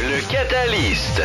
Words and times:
Le 0.00 0.20
Catalyst. 0.30 1.22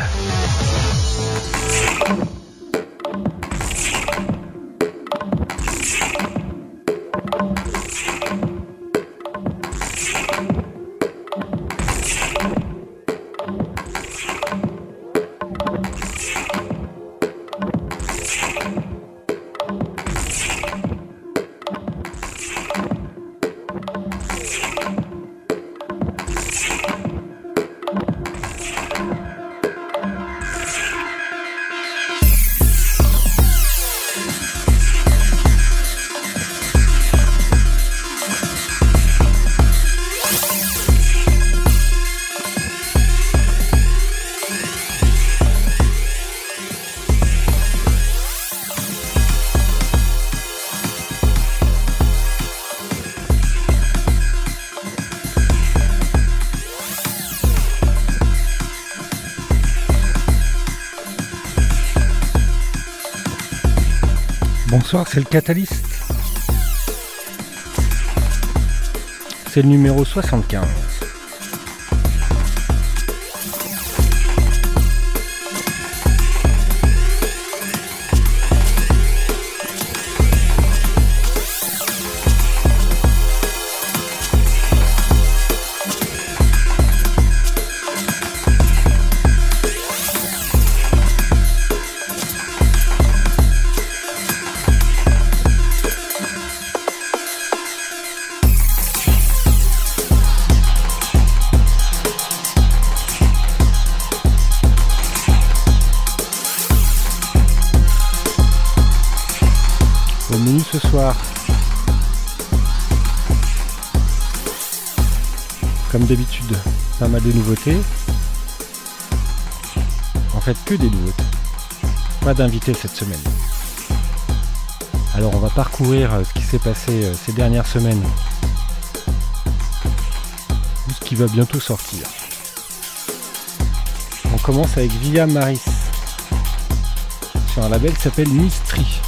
C'est 65.07 65.19
le 65.19 65.25
Catalyst. 65.25 65.83
C'est 69.49 69.63
le 69.63 69.67
numéro 69.67 70.05
75. 70.05 71.02
Pas 122.35 122.47
cette 122.73 122.95
semaine. 122.95 123.19
Alors 125.13 125.35
on 125.35 125.37
va 125.37 125.49
parcourir 125.49 126.11
euh, 126.11 126.23
ce 126.23 126.33
qui 126.33 126.41
s'est 126.41 126.57
passé 126.57 127.03
euh, 127.03 127.13
ces 127.13 127.31
dernières 127.31 127.67
semaines. 127.67 128.01
Ou 130.87 130.93
ce 130.93 131.05
qui 131.05 131.13
va 131.13 131.27
bientôt 131.27 131.59
sortir. 131.59 132.07
On 134.33 134.37
commence 134.39 134.75
avec 134.77 134.91
Via 134.93 135.27
Maris. 135.27 135.61
Sur 137.53 137.65
un 137.65 137.69
label 137.69 137.93
qui 137.93 138.01
s'appelle 138.01 138.29
Mystery. 138.29 139.02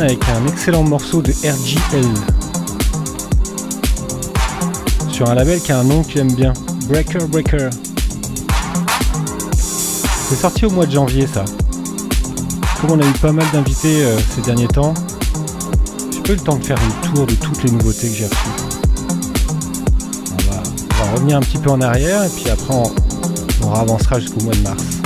Avec 0.00 0.20
un 0.28 0.46
excellent 0.46 0.84
morceau 0.84 1.20
de 1.20 1.32
RGL. 1.32 2.04
Sur 5.10 5.28
un 5.28 5.34
label 5.34 5.60
qui 5.60 5.72
a 5.72 5.80
un 5.80 5.84
nom 5.84 6.02
que 6.02 6.12
j'aime 6.12 6.32
bien, 6.32 6.52
Breaker 6.88 7.26
Breaker. 7.28 7.68
C'est 9.58 10.36
sorti 10.36 10.64
au 10.64 10.70
mois 10.70 10.86
de 10.86 10.92
janvier 10.92 11.26
ça. 11.26 11.44
Comme 12.80 12.92
on 12.92 13.00
a 13.00 13.06
eu 13.06 13.12
pas 13.20 13.32
mal 13.32 13.44
d'invités 13.52 14.04
euh, 14.04 14.18
ces 14.34 14.40
derniers 14.40 14.68
temps, 14.68 14.94
j'ai 16.10 16.20
pas 16.20 16.32
eu 16.32 16.36
le 16.36 16.42
temps 16.42 16.56
de 16.56 16.64
faire 16.64 16.78
le 16.78 17.08
tour 17.08 17.26
de 17.26 17.34
toutes 17.34 17.62
les 17.64 17.70
nouveautés 17.70 18.08
que 18.08 18.14
j'ai 18.14 18.26
reçues. 18.26 18.36
On 20.32 20.50
va, 20.50 20.62
on 20.90 21.04
va 21.04 21.12
revenir 21.12 21.36
un 21.36 21.42
petit 21.42 21.58
peu 21.58 21.70
en 21.70 21.80
arrière 21.80 22.24
et 22.24 22.30
puis 22.30 22.48
après 22.48 22.74
on, 22.74 22.90
on 23.66 23.74
avancera 23.74 24.20
jusqu'au 24.20 24.40
mois 24.40 24.54
de 24.54 24.60
mars. 24.60 25.01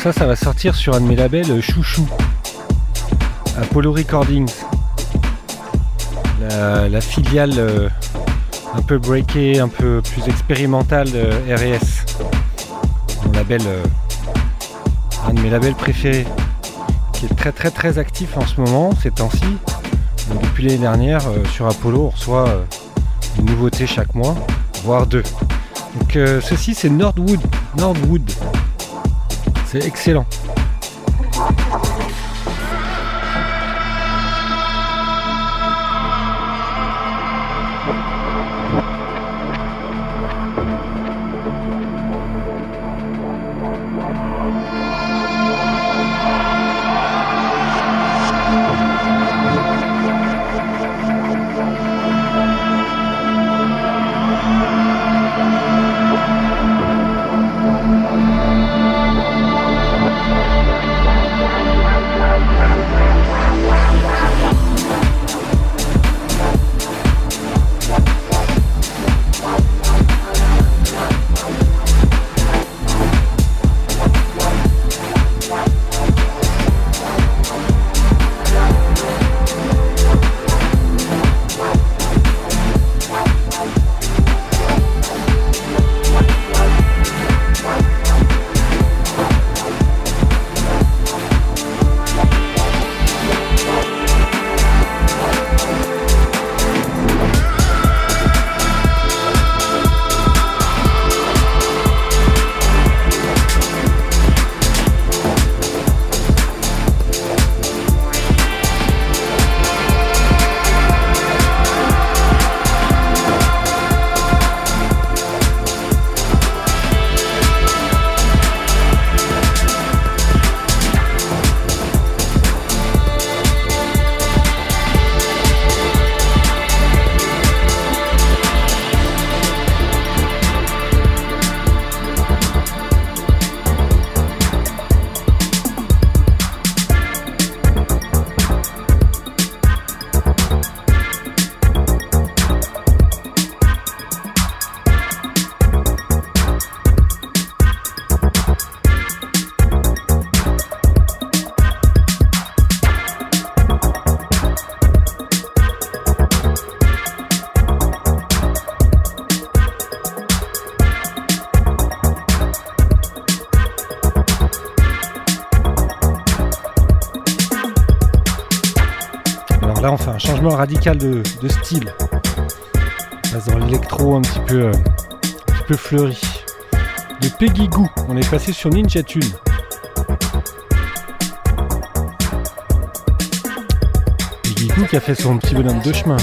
Ça, 0.00 0.14
ça 0.14 0.24
va 0.24 0.34
sortir 0.34 0.74
sur 0.74 0.94
un 0.94 1.00
de 1.02 1.06
mes 1.06 1.16
labels 1.16 1.50
euh, 1.50 1.60
chouchou. 1.60 2.08
Apollo 3.60 3.92
Recordings. 3.92 4.50
La, 6.40 7.00
filiale 7.02 7.52
euh, 7.58 7.88
un 8.74 8.80
peu 8.80 8.96
breakée, 8.96 9.60
un 9.60 9.68
peu 9.68 10.00
plus 10.00 10.26
expérimentale 10.26 11.10
de 11.10 11.28
RS. 11.54 12.16
Label, 13.34 13.60
euh, 13.66 13.82
un 15.28 15.34
de 15.34 15.40
mes 15.42 15.50
labels 15.50 15.74
préférés, 15.74 16.26
qui 17.12 17.26
est 17.26 17.36
très 17.36 17.52
très 17.52 17.70
très 17.70 17.98
actif 17.98 18.38
en 18.38 18.46
ce 18.46 18.58
moment, 18.58 18.92
ces 19.02 19.10
temps-ci. 19.10 19.58
Depuis 20.42 20.64
l'année 20.64 20.78
dernière, 20.78 21.22
sur 21.52 21.66
Apollo, 21.66 22.06
on 22.06 22.08
reçoit 22.08 22.48
une 23.38 23.44
nouveauté 23.44 23.86
chaque 23.86 24.14
mois, 24.14 24.34
voire 24.82 25.06
deux. 25.06 25.24
Donc 25.98 26.12
ceci 26.42 26.74
c'est 26.74 26.88
Nordwood. 26.88 27.40
Nordwood. 27.76 28.30
C'est 29.70 29.86
excellent. 29.86 30.26
Radical 170.56 170.96
de, 170.98 171.22
style. 171.48 171.92
dans 173.46 173.58
l'électro 173.58 174.16
un 174.16 174.22
petit 174.22 174.40
peu, 174.46 174.60
euh, 174.62 174.72
un 174.72 175.62
peu 175.66 175.76
fleuri. 175.76 176.20
De 177.20 177.28
Peggy 177.28 177.68
Goo, 177.68 177.88
on 178.08 178.16
est 178.16 178.30
passé 178.30 178.52
sur 178.52 178.70
Ninja 178.70 179.02
Tune. 179.02 179.22
Peggy 184.42 184.68
Goo 184.68 184.84
qui 184.86 184.96
a 184.96 185.00
fait 185.00 185.14
son 185.14 185.38
petit 185.38 185.54
bonhomme 185.54 185.80
de 185.80 185.92
chemin. 185.92 186.16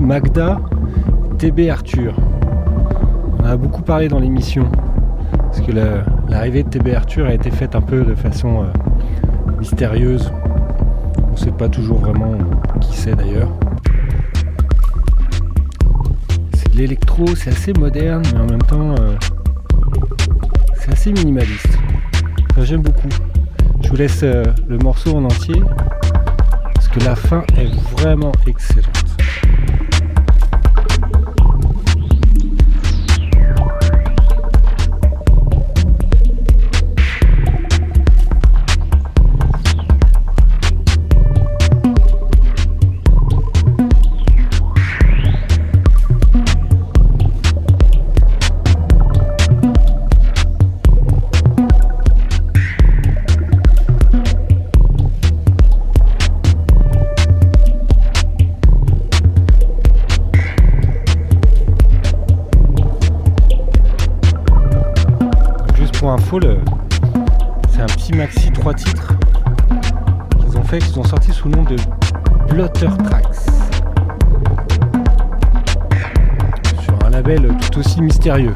Magda, 0.00 0.60
TB 1.38 1.68
Arthur. 1.70 2.14
On 3.38 3.44
a 3.44 3.56
beaucoup 3.56 3.82
parlé 3.82 4.08
dans 4.08 4.18
l'émission, 4.18 4.66
parce 5.32 5.60
que 5.60 5.72
l'arrivée 6.28 6.62
de 6.62 6.68
TB 6.68 6.94
Arthur 6.94 7.26
a 7.26 7.34
été 7.34 7.50
faite 7.50 7.74
un 7.74 7.80
peu 7.80 8.02
de 8.02 8.14
façon 8.14 8.62
euh, 8.62 9.58
mystérieuse. 9.58 10.32
On 11.28 11.32
ne 11.32 11.36
sait 11.36 11.52
pas 11.52 11.68
toujours 11.68 11.98
vraiment 11.98 12.32
qui 12.80 12.96
c'est 12.96 13.14
d'ailleurs. 13.14 13.50
C'est 16.54 16.72
de 16.72 16.78
l'électro, 16.78 17.26
c'est 17.36 17.50
assez 17.50 17.72
moderne, 17.74 18.22
mais 18.32 18.40
en 18.40 18.46
même 18.46 18.62
temps, 18.62 18.94
euh, 18.98 19.14
c'est 20.76 20.92
assez 20.92 21.12
minimaliste. 21.12 21.78
J'aime 22.62 22.82
beaucoup. 22.82 23.08
Je 23.82 23.88
vous 23.88 23.96
laisse 23.96 24.20
euh, 24.22 24.44
le 24.68 24.78
morceau 24.78 25.16
en 25.16 25.24
entier, 25.24 25.62
parce 26.74 26.88
que 26.88 27.00
la 27.04 27.16
fin 27.16 27.42
est 27.56 27.72
vraiment 27.96 28.32
excellente. 28.46 28.99
C'est 66.30 67.80
un 67.80 67.86
petit 67.86 68.12
maxi 68.12 68.52
3 68.52 68.74
titres 68.74 69.14
qu'ils 70.38 70.56
ont 70.56 70.62
fait, 70.62 70.78
qu'ils 70.78 70.96
ont 71.00 71.02
sorti 71.02 71.32
sous 71.32 71.48
le 71.48 71.56
nom 71.56 71.64
de 71.64 71.74
Blotter 72.48 72.86
Tracks. 73.02 73.34
Sur 76.84 77.04
un 77.04 77.10
label 77.10 77.52
tout 77.60 77.80
aussi 77.80 78.00
mystérieux, 78.00 78.54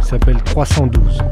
qui 0.00 0.06
s'appelle 0.06 0.42
312. 0.44 1.22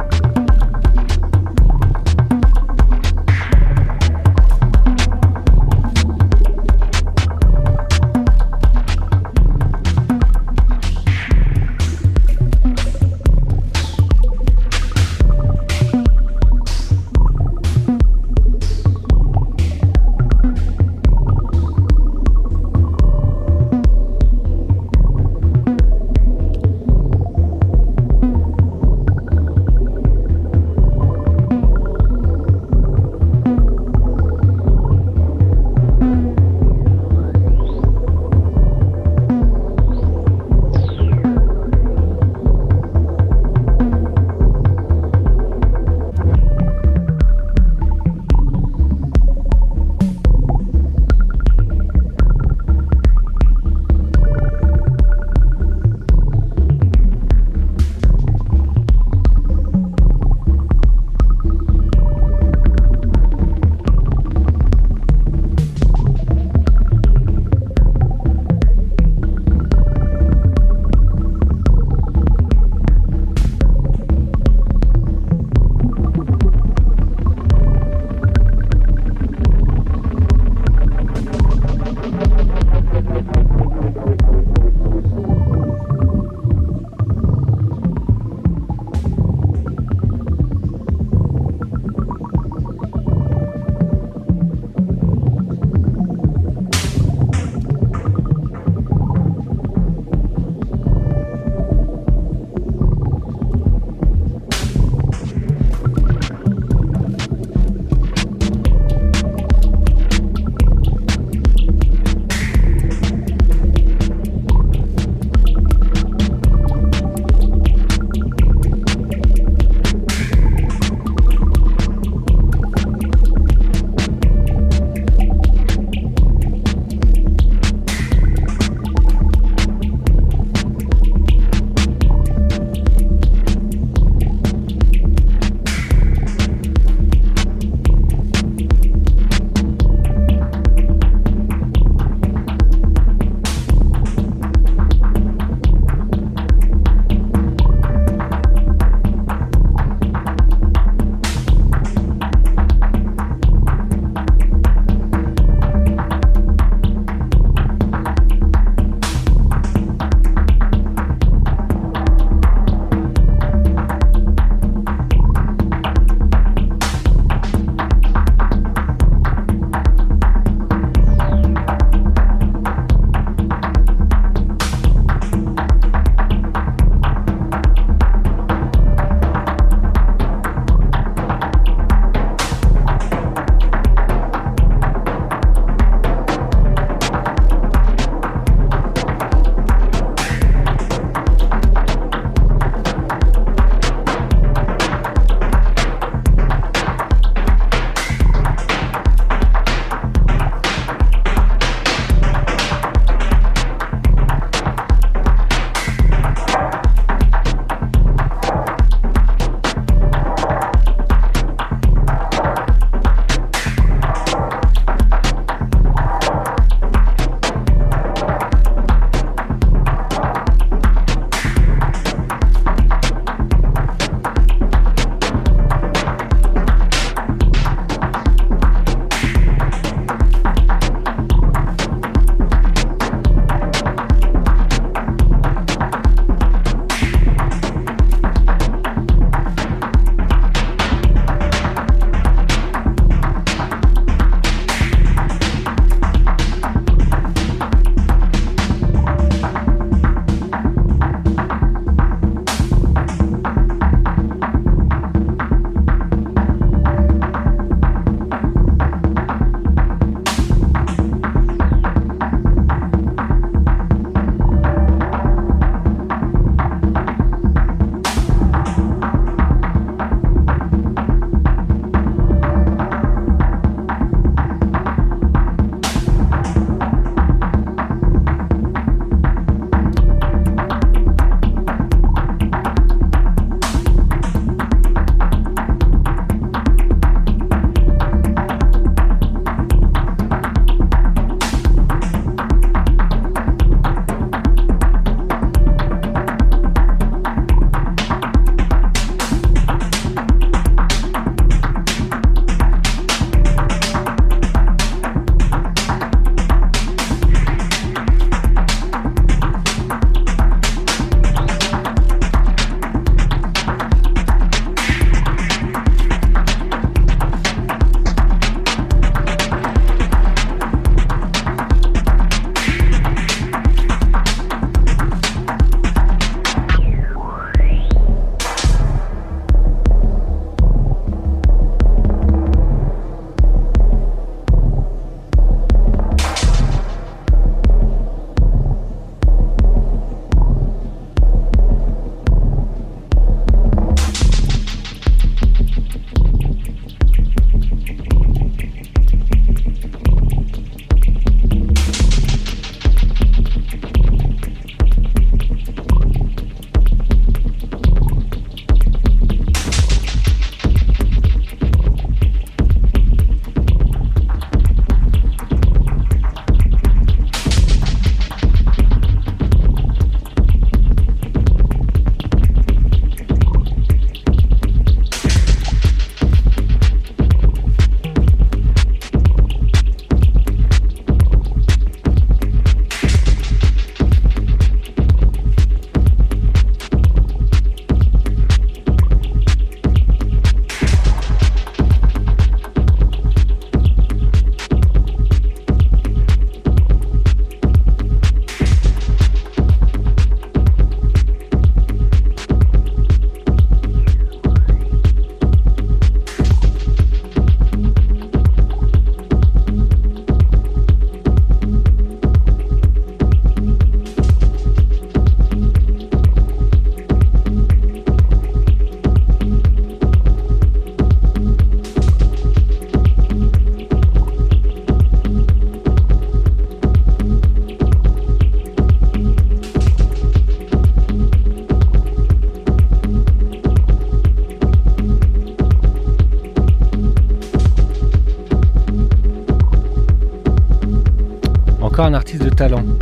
Talent 442.59 442.98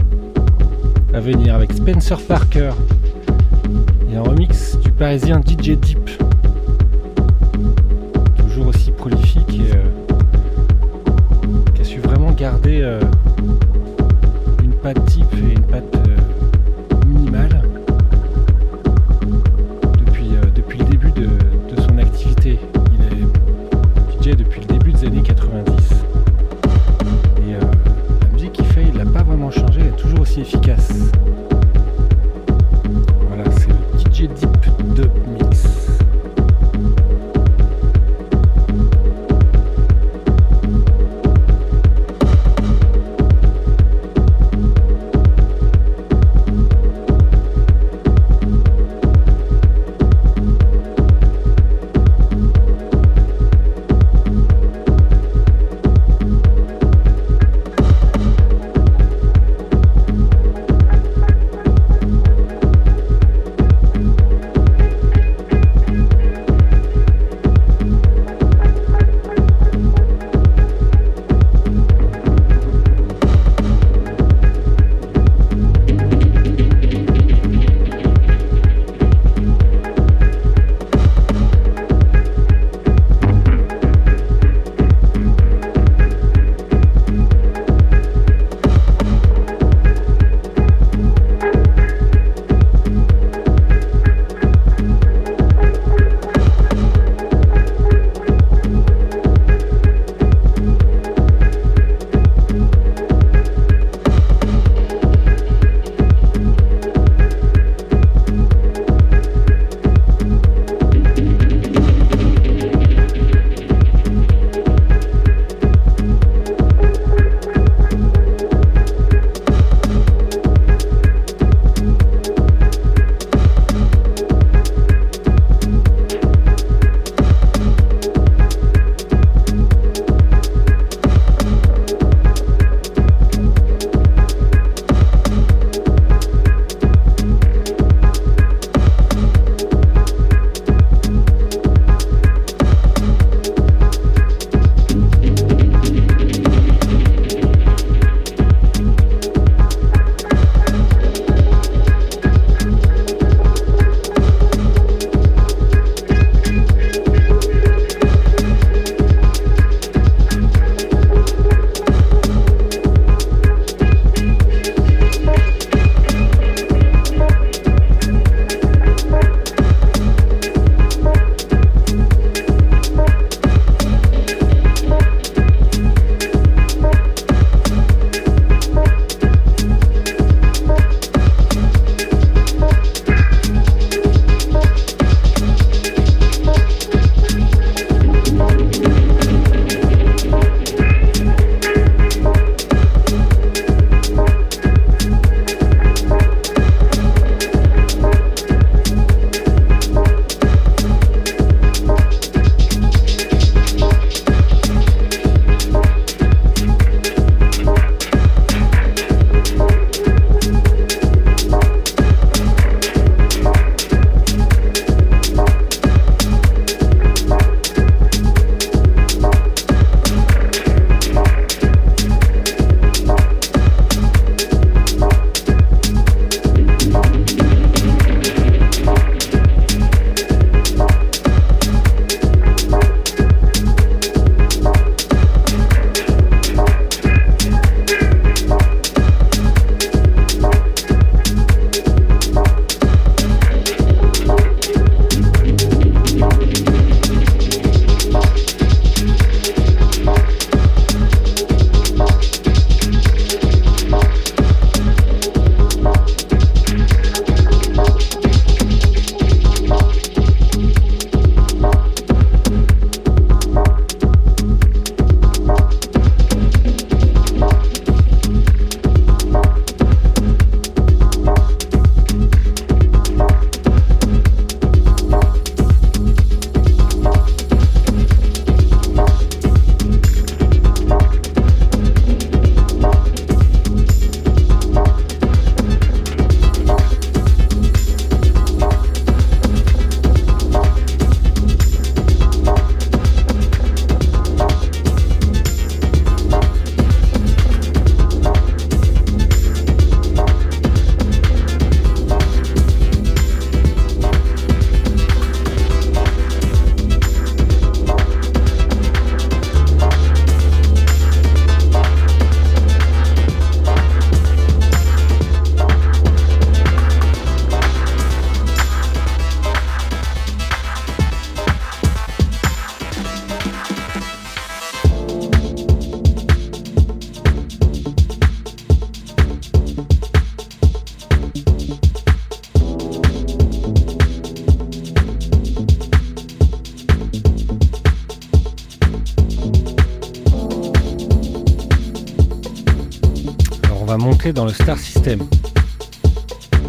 monter 343.98 344.32
dans 344.32 344.44
le 344.44 344.52
Star 344.52 344.78
System. 344.78 345.20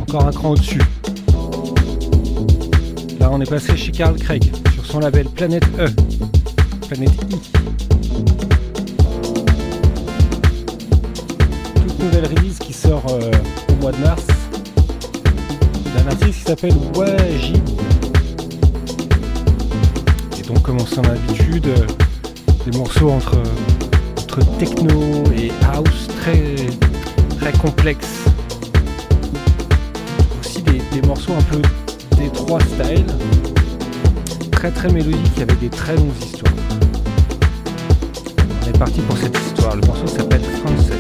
Encore 0.01 0.25
un 0.28 0.32
cran 0.32 0.51
au-dessus. 0.51 0.82
Là, 3.19 3.30
on 3.32 3.41
est 3.41 3.49
passé 3.49 3.75
chez 3.75 3.91
Carl 3.91 4.15
Craig 4.15 4.43
sur 4.73 4.86
son 4.86 4.99
label 4.99 5.28
Planète 5.28 5.65
E. 5.80 5.88
Planète 6.88 7.11
I. 7.30 7.36
Toute 11.75 11.99
nouvelle 11.99 12.25
release 12.25 12.59
qui 12.59 12.73
sort 12.73 13.03
euh, 13.09 13.32
au 13.69 13.82
mois 13.82 13.91
de 13.91 13.97
mars 13.97 14.23
d'un 15.95 16.11
artiste 16.11 16.39
qui 16.39 16.45
s'appelle 16.45 16.75
Wajid. 16.95 17.61
Et 20.39 20.41
donc, 20.43 20.61
comme 20.61 20.78
on 20.80 20.86
s'en 20.86 21.01
a 21.03 21.09
l'habitude, 21.09 21.67
euh, 21.67 21.86
des 22.69 22.78
morceaux 22.78 23.09
entre, 23.09 23.38
entre 24.23 24.39
techno 24.57 25.23
et 25.36 25.51
house 25.73 26.07
très, 26.21 26.55
très. 27.51 28.05
Aussi 30.39 30.61
des, 30.63 30.81
des 30.91 31.07
morceaux 31.07 31.33
un 31.33 31.43
peu 31.43 31.61
des 32.17 32.29
trois 32.29 32.59
styles, 32.59 33.05
très 34.51 34.71
très 34.71 34.89
mélodiques 34.89 35.39
avec 35.39 35.59
des 35.59 35.69
très 35.69 35.95
longues 35.95 36.11
histoires. 36.19 36.53
On 38.63 38.69
est 38.69 38.77
parti 38.77 39.01
pour 39.01 39.17
cette 39.17 39.37
histoire. 39.37 39.75
Le 39.75 39.85
morceau 39.87 40.07
s'appelle 40.07 40.41
Frances. 40.43 40.96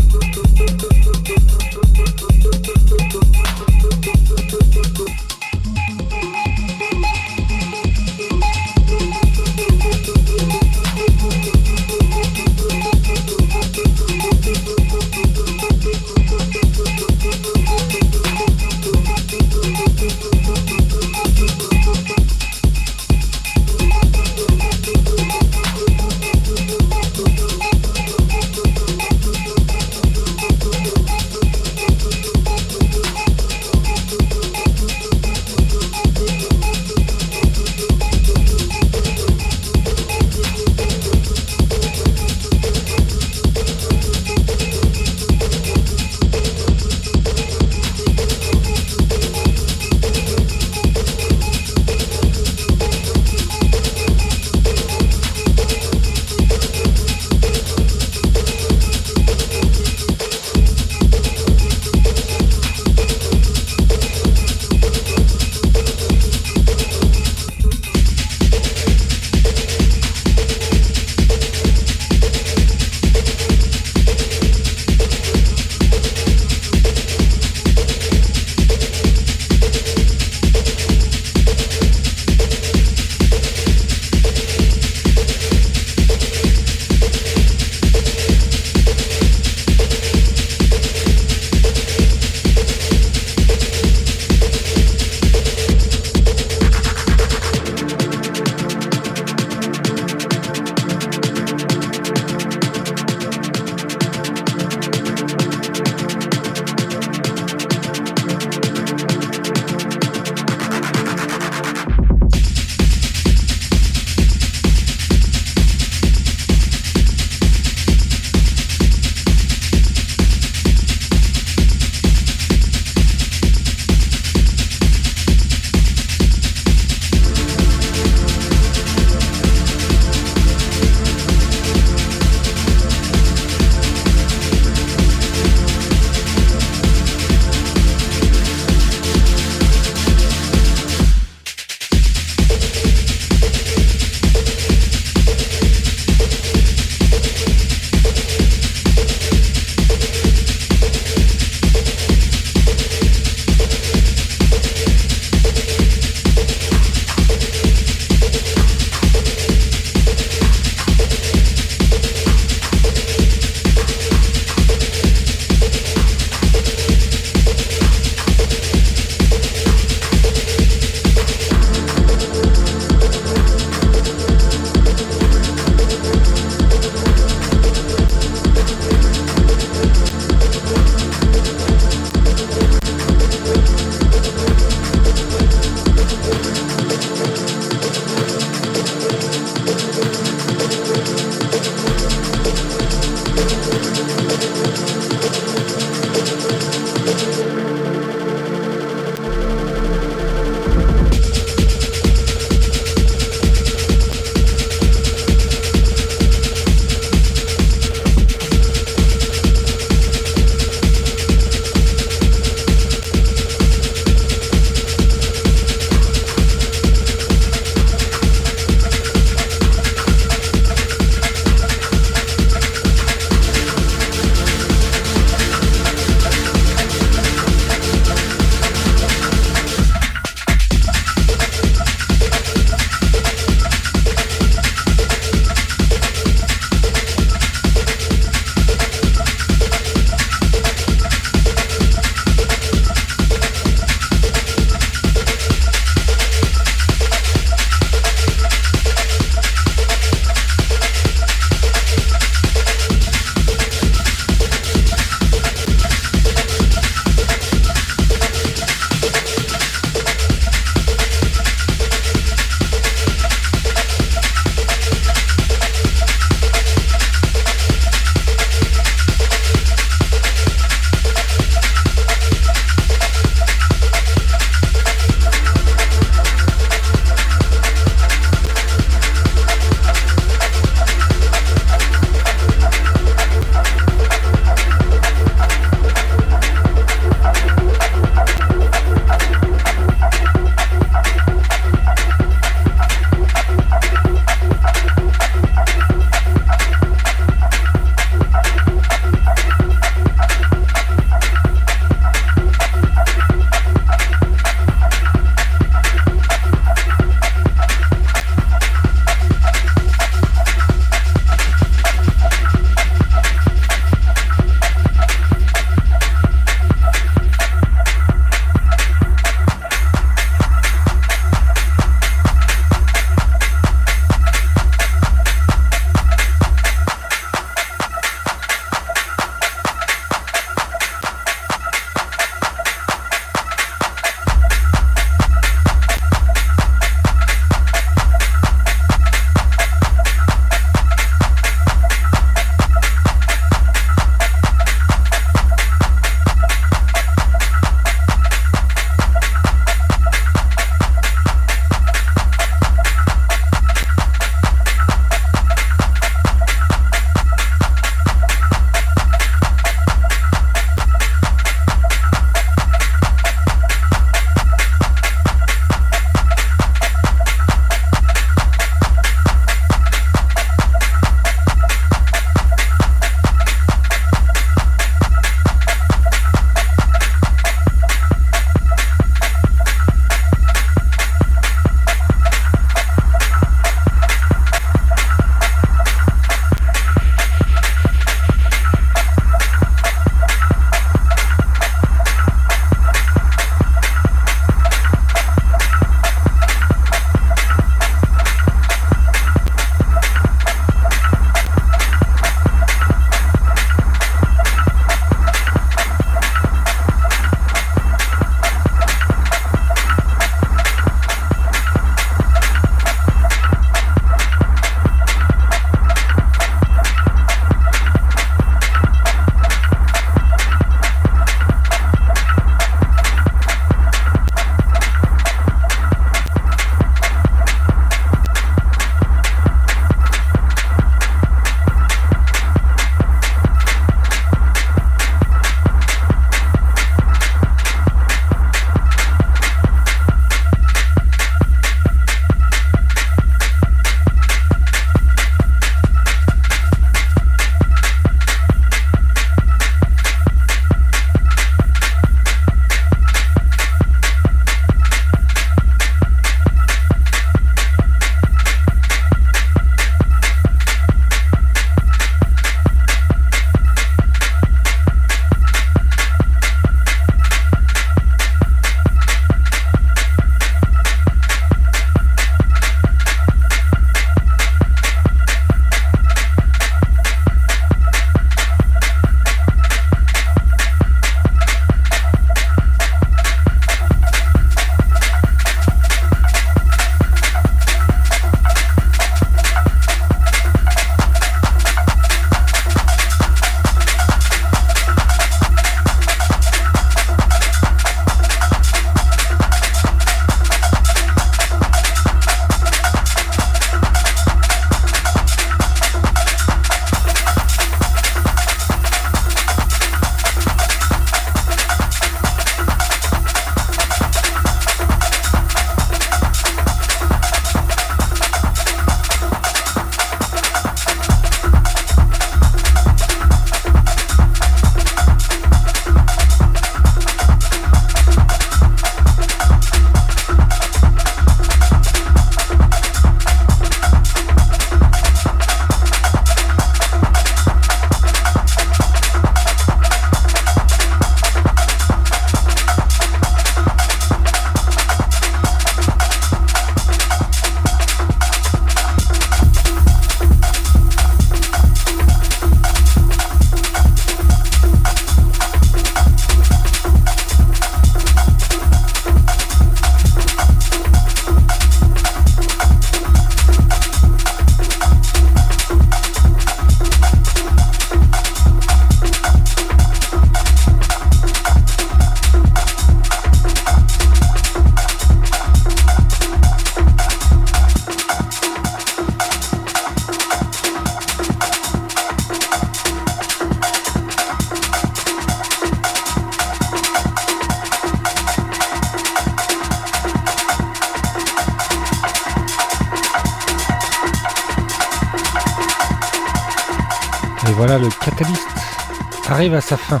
Arrive 599.42 599.54
à 599.56 599.60
sa 599.60 599.76
fin. 599.76 600.00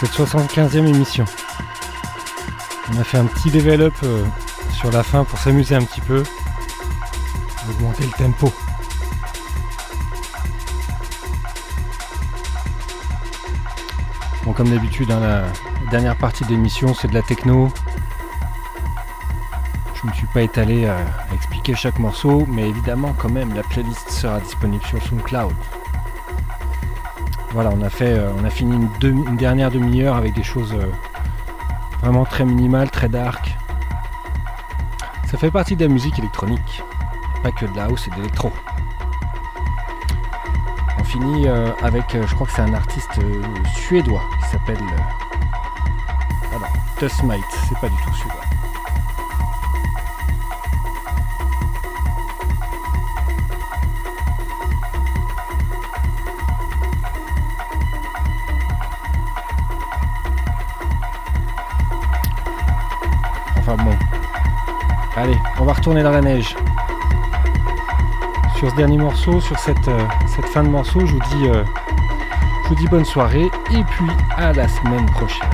Cette 0.00 0.10
75e 0.10 0.84
émission. 0.84 1.24
On 2.92 2.98
a 2.98 3.04
fait 3.04 3.18
un 3.18 3.26
petit 3.26 3.50
level 3.50 3.82
up 3.82 3.94
euh, 4.02 4.24
sur 4.72 4.90
la 4.90 5.04
fin 5.04 5.22
pour 5.22 5.38
s'amuser 5.38 5.76
un 5.76 5.84
petit 5.84 6.00
peu, 6.00 6.24
augmenter 7.70 8.02
le 8.02 8.10
tempo. 8.10 8.52
Bon, 14.44 14.52
comme 14.52 14.70
d'habitude, 14.70 15.12
hein, 15.12 15.20
la 15.20 15.44
dernière 15.92 16.16
partie 16.16 16.42
de 16.42 16.48
l'émission, 16.48 16.94
c'est 16.94 17.06
de 17.06 17.14
la 17.14 17.22
techno. 17.22 17.72
Je 19.94 20.04
ne 20.04 20.10
me 20.10 20.16
suis 20.16 20.26
pas 20.34 20.42
étalé 20.42 20.86
à, 20.86 20.96
à 20.96 21.34
expliquer 21.36 21.76
chaque 21.76 22.00
morceau, 22.00 22.44
mais 22.48 22.68
évidemment, 22.68 23.14
quand 23.16 23.30
même, 23.30 23.54
la 23.54 23.62
playlist 23.62 24.10
sera 24.10 24.40
disponible 24.40 24.84
sur 24.84 25.00
SoundCloud. 25.00 25.54
Voilà, 27.54 27.70
on 27.72 27.82
a 27.82 28.02
euh, 28.02 28.32
on 28.36 28.44
a 28.44 28.50
fini 28.50 28.74
une, 28.74 29.36
dernière 29.36 29.70
demi-heure 29.70 30.16
avec 30.16 30.34
des 30.34 30.42
choses 30.42 30.72
euh, 30.72 30.90
vraiment 32.02 32.24
très 32.24 32.44
minimales, 32.44 32.90
très 32.90 33.08
dark. 33.08 33.56
Ça 35.30 35.38
fait 35.38 35.52
partie 35.52 35.76
de 35.76 35.84
la 35.84 35.88
musique 35.88 36.18
électronique, 36.18 36.82
pas 37.44 37.52
que 37.52 37.64
de 37.66 37.76
la 37.76 37.84
house 37.84 38.08
et 38.08 38.10
de 38.10 38.16
l'électro. 38.16 38.50
On 40.98 41.04
finit 41.04 41.46
euh, 41.46 41.70
avec, 41.80 42.04
je 42.10 42.34
crois 42.34 42.48
que 42.48 42.52
c'est 42.54 42.62
un 42.62 42.74
artiste 42.74 43.20
suédois 43.76 44.24
qui 44.42 44.50
s'appelle. 44.50 44.78
ah 46.52 46.58
non, 46.58 46.66
Dustmite, 46.98 47.44
c'est 47.68 47.78
pas 47.78 47.88
du 47.88 47.96
tout 48.04 48.14
suédois. 48.14 48.53
On 65.64 65.66
va 65.66 65.72
retourner 65.72 66.02
dans 66.02 66.10
la 66.10 66.20
neige. 66.20 66.54
Sur 68.58 68.70
ce 68.70 68.76
dernier 68.76 68.98
morceau, 68.98 69.40
sur 69.40 69.58
cette, 69.58 69.88
euh, 69.88 70.06
fin 70.52 70.62
de 70.62 70.68
morceau, 70.68 71.06
je 71.06 71.14
euh, 71.14 71.64
je 72.64 72.68
vous 72.68 72.74
dis 72.74 72.86
bonne 72.86 73.06
soirée 73.06 73.50
et 73.70 73.82
puis 73.84 74.10
à 74.36 74.52
la 74.52 74.68
semaine 74.68 75.06
prochaine. 75.06 75.53